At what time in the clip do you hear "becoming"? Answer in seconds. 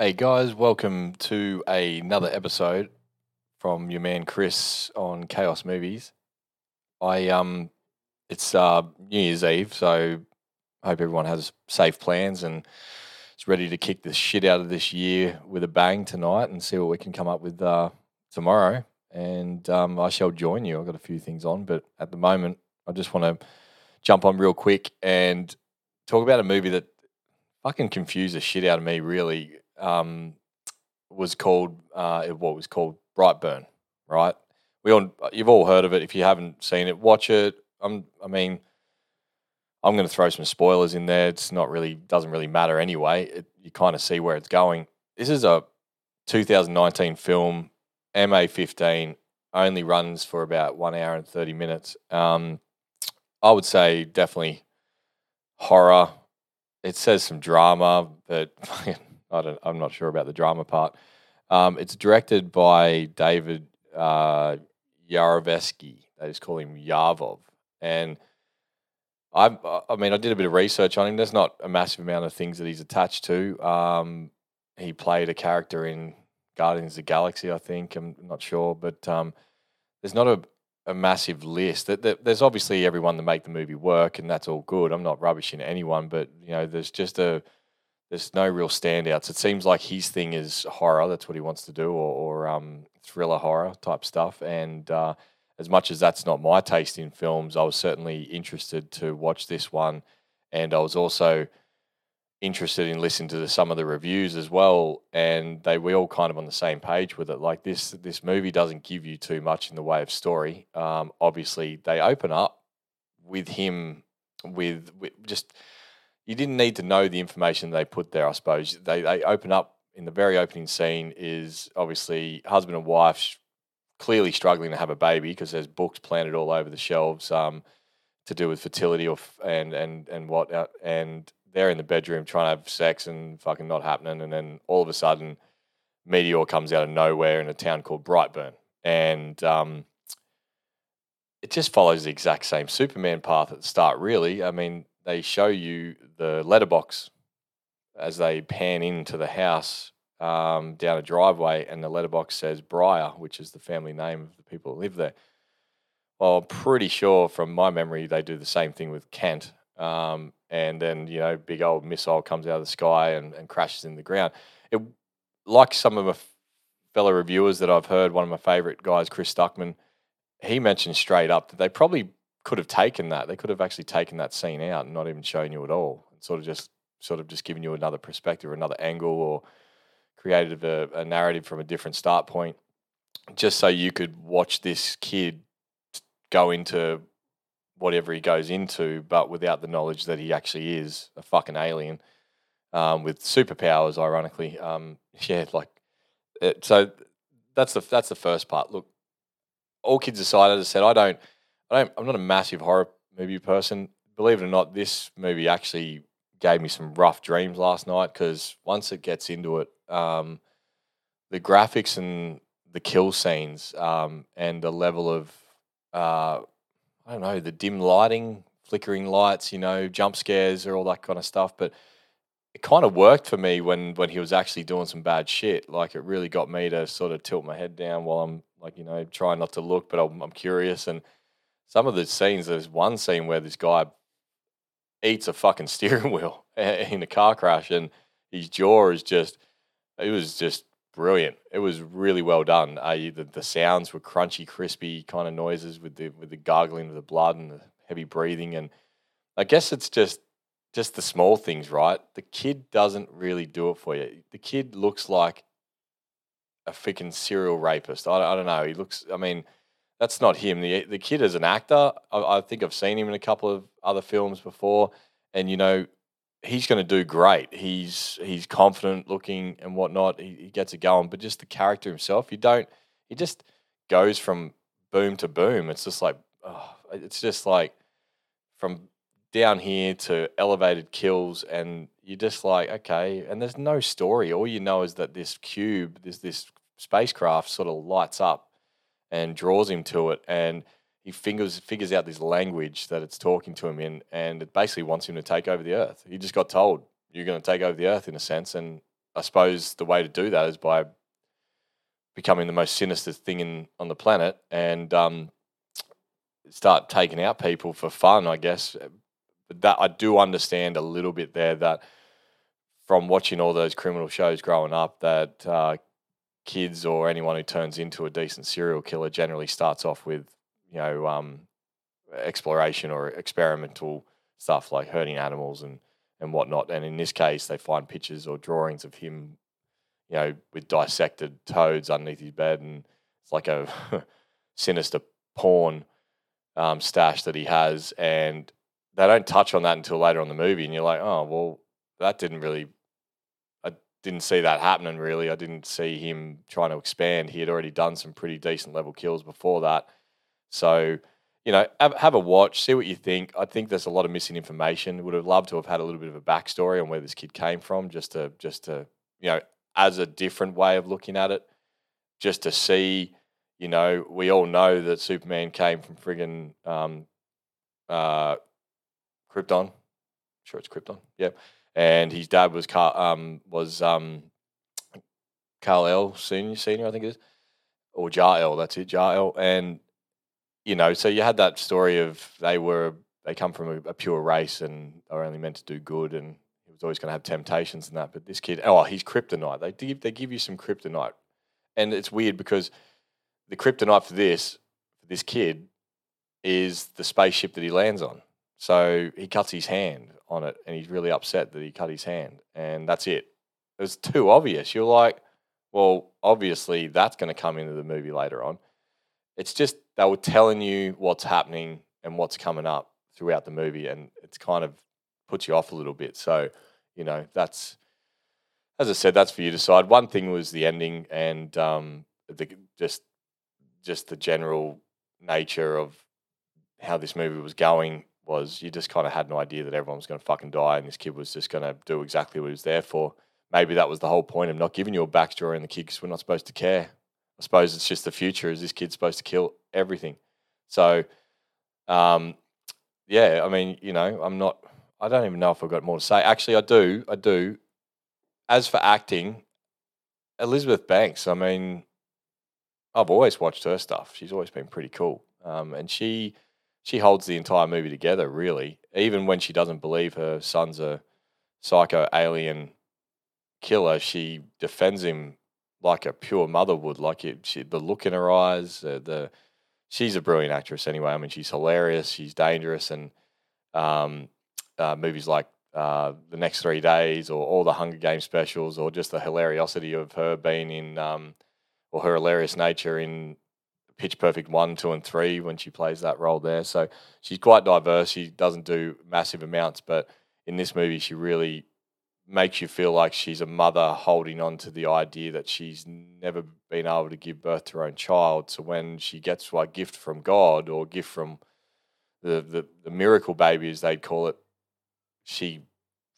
302.14-302.46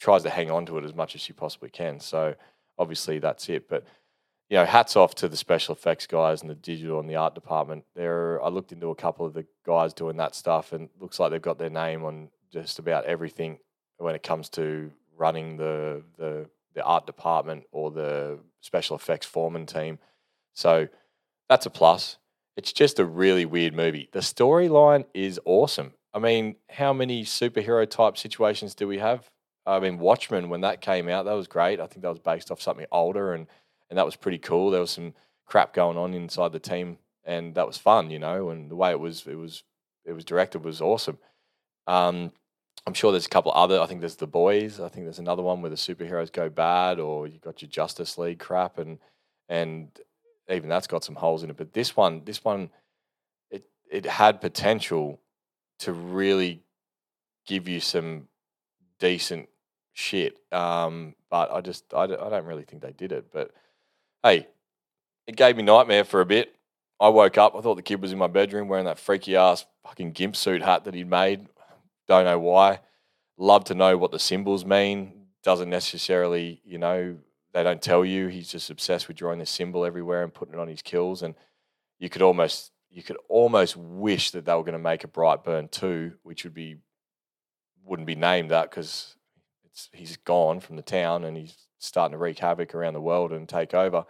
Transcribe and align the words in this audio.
tries 0.01 0.23
to 0.25 0.31
hang 0.31 0.51
on 0.51 0.67
to 0.67 0.79
it 0.79 0.85
as 0.85 0.95
much 0.95 1.15
as 1.15 1.21
she 1.21 1.33
possibly 1.33 1.71
can. 1.71 2.01
So 2.01 2.35
obviously 2.77 3.19
that's 3.21 3.49
it. 3.49 3.69
But 3.69 3.85
you 4.51 4.57
know, 4.57 4.65
hats 4.65 4.97
off 4.97 5.15
to 5.15 5.29
the 5.29 5.37
special 5.37 5.75
effects 5.75 6.09
guys 6.09 6.41
and 6.43 6.51
the 6.51 6.57
digital 6.57 6.99
and 6.99 7.09
the 7.09 7.15
art 7.15 7.37
department. 7.37 7.85
There, 7.95 8.43
I 8.43 8.49
looked 8.49 8.73
into 8.73 8.91
a 8.91 8.97
couple 8.97 9.25
of 9.25 9.33
the 9.33 9.47
guys 9.65 9.95
doing 9.95 10.17
that 10.17 10.35
stuff, 10.35 10.73
and 10.73 10.91
looks 10.99 11.21
like 11.21 11.31
they've 11.31 11.41
got 11.41 11.59
their 11.59 11.71
name 11.71 12.05
on 12.05 12.29
just 12.53 12.81
about 12.81 13.05
everything 13.05 13.59
when 13.99 14.17
it 14.17 14.25
comes 14.25 14.49
to 14.51 14.91
running 15.17 15.57
the 15.57 16.03
the 16.19 16.51
the 16.75 16.83
art 16.83 17.07
department 17.07 17.65
or 17.71 17.91
the 17.93 18.39
special 18.61 18.97
effects 18.97 19.27
foreman 19.27 19.67
team. 19.67 19.99
So 20.53 20.89
that's 21.49 21.67
a 21.67 21.71
plus. 21.71 22.17
It's 22.57 22.73
just 22.73 22.99
a 22.99 23.05
really 23.05 23.45
weird 23.45 23.75
movie. 23.75 24.09
The 24.13 24.21
storyline 24.21 25.05
is 25.15 25.41
awesome. 25.45 25.95
I 26.13 26.19
mean, 26.19 26.57
how 26.69 26.93
many 26.93 27.25
superhero 27.25 27.89
type 27.89 28.19
situations 28.19 28.75
do 28.75 28.89
we 28.89 28.99
have? 28.99 29.31
I 29.65 29.79
mean, 29.79 29.99
Watchmen 29.99 30.49
when 30.49 30.63
that 30.63 30.81
came 30.81 31.09
out, 31.09 31.27
that 31.27 31.35
was 31.35 31.47
great. 31.47 31.79
I 31.79 31.87
think 31.87 32.03
that 32.03 32.11
was 32.11 32.19
based 32.19 32.51
off 32.51 32.61
something 32.61 32.87
older, 32.91 33.33
and 33.33 33.47
and 33.91 33.99
that 33.99 34.07
was 34.07 34.17
pretty 34.17 34.39
cool. 34.39 34.71
There 34.71 34.81
was 34.81 34.93
some 34.93 35.15
crap 35.47 35.75
going 35.75 35.99
on 35.99 36.15
inside 36.15 36.53
the 36.53 36.61
team, 36.61 36.99
and 37.25 37.55
that 37.57 37.67
was 37.67 37.77
fun, 37.77 38.11
you 38.11 38.19
know. 38.19 38.51
And 38.51 38.71
the 38.71 38.77
way 38.77 38.91
it 38.91 39.01
was, 39.01 39.27
it 39.27 39.35
was, 39.35 39.65
it 40.05 40.13
was 40.13 40.25
directed 40.25 40.65
was 40.65 40.81
awesome. 40.81 41.19
Um, 41.87 42.33
I'm 42.87 42.95
sure 42.95 43.11
there's 43.11 43.27
a 43.27 43.31
couple 43.31 43.53
other. 43.53 43.81
I 43.81 43.87
think 43.87 44.01
there's 44.01 44.17
the 44.17 44.27
boys. 44.27 44.81
I 44.81 44.89
think 44.89 45.05
there's 45.05 45.19
another 45.19 45.43
one 45.43 45.61
where 45.61 45.71
the 45.71 45.77
superheroes 45.77 46.33
go 46.33 46.49
bad, 46.49 46.99
or 46.99 47.27
you 47.27 47.39
got 47.39 47.61
your 47.61 47.69
Justice 47.69 48.17
League 48.17 48.39
crap, 48.39 48.79
and 48.79 48.99
and 49.49 49.89
even 50.49 50.69
that's 50.69 50.87
got 50.87 51.05
some 51.05 51.17
holes 51.17 51.43
in 51.43 51.51
it. 51.51 51.57
But 51.57 51.73
this 51.73 51.97
one, 51.97 52.23
this 52.25 52.43
one, 52.43 52.71
it 53.51 53.65
it 53.91 54.07
had 54.07 54.41
potential 54.41 55.21
to 55.81 55.93
really 55.93 56.63
give 57.47 57.69
you 57.69 57.81
some 57.81 58.29
decent 58.99 59.49
shit. 59.93 60.39
Um, 60.53 61.15
but 61.31 61.53
I 61.53 61.61
just 61.61 61.93
I, 61.93 62.05
I 62.05 62.07
don't 62.07 62.47
really 62.47 62.65
think 62.65 62.83
they 62.83 62.93
did 62.93 63.13
it. 63.13 63.27
But 63.33 63.51
hey, 64.23 64.47
it 65.27 65.37
gave 65.37 65.57
me 65.57 65.63
nightmare 65.63 66.05
for 66.05 66.21
a 66.21 66.27
bit. 66.27 66.55
I 66.99 67.09
woke 67.09 67.39
up. 67.39 67.55
I 67.57 67.61
thought 67.61 67.77
the 67.77 67.83
kid 67.83 68.03
was 68.03 68.13
in 68.13 68.19
my 68.19 68.27
bedroom 68.27 68.69
wearing 68.69 68.85
that 68.85 68.99
freaky 68.99 69.37
ass 69.37 69.65
fucking 69.83 70.13
gimp 70.13 70.37
suit 70.37 70.63
hat 70.63 70.85
that 70.85 70.95
he'd 70.95 71.09
made. 71.09 71.47
Don't 72.07 72.25
know 72.25 72.39
why. 72.39 72.81
Love 73.39 73.65
to 73.65 73.75
know 73.75 73.97
what 73.97 74.11
the 74.11 74.19
symbols 74.19 74.65
mean. 74.65 75.27
Doesn't 75.43 75.71
necessarily, 75.71 76.61
you 76.65 76.77
know, 76.77 77.17
they 77.53 77.63
don't 77.63 77.81
tell 77.81 78.05
you. 78.05 78.29
He's 78.29 78.51
just 78.51 78.69
obsessed 78.69 79.09
with 79.09 79.17
drawing 79.17 79.39
the 79.39 79.47
symbol 79.47 79.85
everywhere 79.85 80.23
and 80.23 80.35
putting 80.35 80.55
it 80.55 80.61
on 80.61 80.69
his 80.69 80.83
kills. 80.83 81.23
And 81.23 81.35
you 81.99 82.11
could 82.11 82.23
almost 82.23 82.73
you 82.91 83.03
could 83.03 83.17
almost 83.29 83.77
wish 83.77 84.33
that 84.33 84.45
they 84.45 84.53
were 84.53 84.65
going 84.65 84.73
to 84.73 84.79
make 84.79 85.05
a 85.05 85.09
Brightburn 85.09 85.71
2, 85.71 86.15
which 86.23 86.45
would 86.45 86.55
be 86.55 86.77
wouldn't 87.85 88.07
be 88.07 88.15
named 88.15 88.51
that 88.51 88.71
because 88.71 89.17
it's 89.65 89.89
he's 89.93 90.17
gone 90.19 90.61
from 90.61 90.77
the 90.77 90.83
town 90.83 91.25
and 91.25 91.37
he's 91.37 91.57
starting 91.81 92.13
to 92.13 92.19
wreak 92.19 92.39
havoc 92.39 92.75
around 92.75 92.95
the 92.95 93.01
world 93.01 93.33
and 93.33 93.49
take 93.49 93.75
over. 93.75 94.05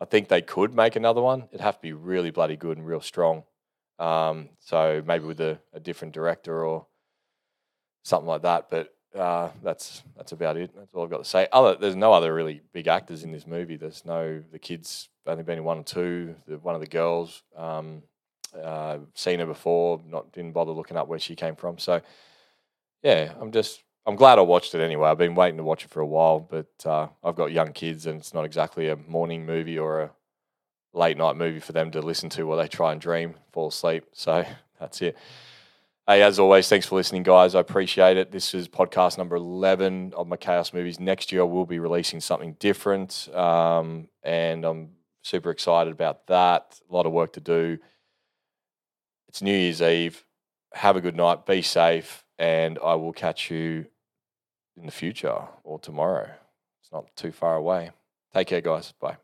I 0.00 0.04
think 0.04 0.28
they 0.28 0.42
could 0.42 0.74
make 0.74 0.94
another 0.94 1.20
one. 1.20 1.48
It'd 1.50 1.60
have 1.60 1.76
to 1.76 1.82
be 1.82 1.92
really 1.92 2.30
bloody 2.30 2.56
good 2.56 2.78
and 2.78 2.86
real 2.86 3.00
strong. 3.00 3.42
Um, 3.98 4.50
so 4.60 5.02
maybe 5.04 5.24
with 5.24 5.40
a, 5.40 5.58
a 5.72 5.80
different 5.80 6.14
director 6.14 6.64
or 6.64 6.86
something 8.04 8.28
like 8.28 8.42
that. 8.42 8.70
But 8.70 8.94
uh, 9.18 9.48
that's 9.62 10.02
that's 10.16 10.32
about 10.32 10.56
it. 10.56 10.70
That's 10.76 10.92
all 10.94 11.02
I've 11.02 11.10
got 11.10 11.24
to 11.24 11.28
say. 11.28 11.48
Other, 11.50 11.76
there's 11.76 11.96
no 11.96 12.12
other 12.12 12.32
really 12.32 12.60
big 12.72 12.86
actors 12.86 13.24
in 13.24 13.32
this 13.32 13.46
movie. 13.46 13.76
There's 13.76 14.04
no 14.04 14.42
the 14.52 14.58
kids 14.58 15.08
only 15.26 15.42
been 15.42 15.58
in 15.58 15.64
one 15.64 15.78
or 15.78 15.82
two. 15.84 16.36
The, 16.46 16.58
one 16.58 16.74
of 16.74 16.80
the 16.80 16.86
girls, 16.86 17.42
um, 17.56 18.02
uh, 18.62 18.98
seen 19.14 19.40
her 19.40 19.46
before. 19.46 20.00
Not 20.06 20.32
didn't 20.32 20.52
bother 20.52 20.72
looking 20.72 20.96
up 20.96 21.08
where 21.08 21.18
she 21.18 21.34
came 21.34 21.56
from. 21.56 21.78
So 21.78 22.00
yeah, 23.02 23.32
I'm 23.40 23.50
just 23.50 23.82
I'm 24.08 24.16
glad 24.16 24.38
I 24.38 24.40
watched 24.40 24.74
it 24.74 24.80
anyway. 24.80 25.10
I've 25.10 25.18
been 25.18 25.34
waiting 25.34 25.58
to 25.58 25.62
watch 25.62 25.84
it 25.84 25.90
for 25.90 26.00
a 26.00 26.06
while, 26.06 26.40
but 26.40 26.72
uh, 26.86 27.08
I've 27.22 27.36
got 27.36 27.52
young 27.52 27.74
kids, 27.74 28.06
and 28.06 28.18
it's 28.18 28.32
not 28.32 28.46
exactly 28.46 28.88
a 28.88 28.96
morning 28.96 29.44
movie 29.44 29.78
or 29.78 30.00
a 30.00 30.10
late 30.94 31.18
night 31.18 31.36
movie 31.36 31.60
for 31.60 31.72
them 31.72 31.90
to 31.90 32.00
listen 32.00 32.30
to 32.30 32.44
while 32.44 32.56
they 32.56 32.68
try 32.68 32.92
and 32.92 33.02
dream, 33.02 33.34
fall 33.52 33.68
asleep. 33.68 34.04
So 34.14 34.46
that's 34.80 35.02
it. 35.02 35.14
Hey, 36.06 36.22
as 36.22 36.38
always, 36.38 36.70
thanks 36.70 36.86
for 36.86 36.96
listening, 36.96 37.22
guys. 37.22 37.54
I 37.54 37.60
appreciate 37.60 38.16
it. 38.16 38.32
This 38.32 38.54
is 38.54 38.66
podcast 38.66 39.18
number 39.18 39.36
11 39.36 40.14
of 40.16 40.26
my 40.26 40.36
Chaos 40.36 40.72
movies. 40.72 40.98
Next 40.98 41.30
year, 41.30 41.42
I 41.42 41.44
will 41.44 41.66
be 41.66 41.78
releasing 41.78 42.22
something 42.22 42.54
different, 42.58 43.28
um, 43.34 44.08
and 44.22 44.64
I'm 44.64 44.92
super 45.20 45.50
excited 45.50 45.92
about 45.92 46.28
that. 46.28 46.80
A 46.90 46.94
lot 46.94 47.04
of 47.04 47.12
work 47.12 47.34
to 47.34 47.40
do. 47.40 47.76
It's 49.28 49.42
New 49.42 49.54
Year's 49.54 49.82
Eve. 49.82 50.24
Have 50.72 50.96
a 50.96 51.02
good 51.02 51.14
night. 51.14 51.44
Be 51.44 51.60
safe, 51.60 52.24
and 52.38 52.78
I 52.82 52.94
will 52.94 53.12
catch 53.12 53.50
you 53.50 53.84
in 54.78 54.86
the 54.86 54.92
future 54.92 55.48
or 55.64 55.78
tomorrow. 55.78 56.30
It's 56.82 56.92
not 56.92 57.14
too 57.16 57.32
far 57.32 57.56
away. 57.56 57.90
Take 58.34 58.48
care, 58.48 58.60
guys. 58.60 58.92
Bye. 59.00 59.16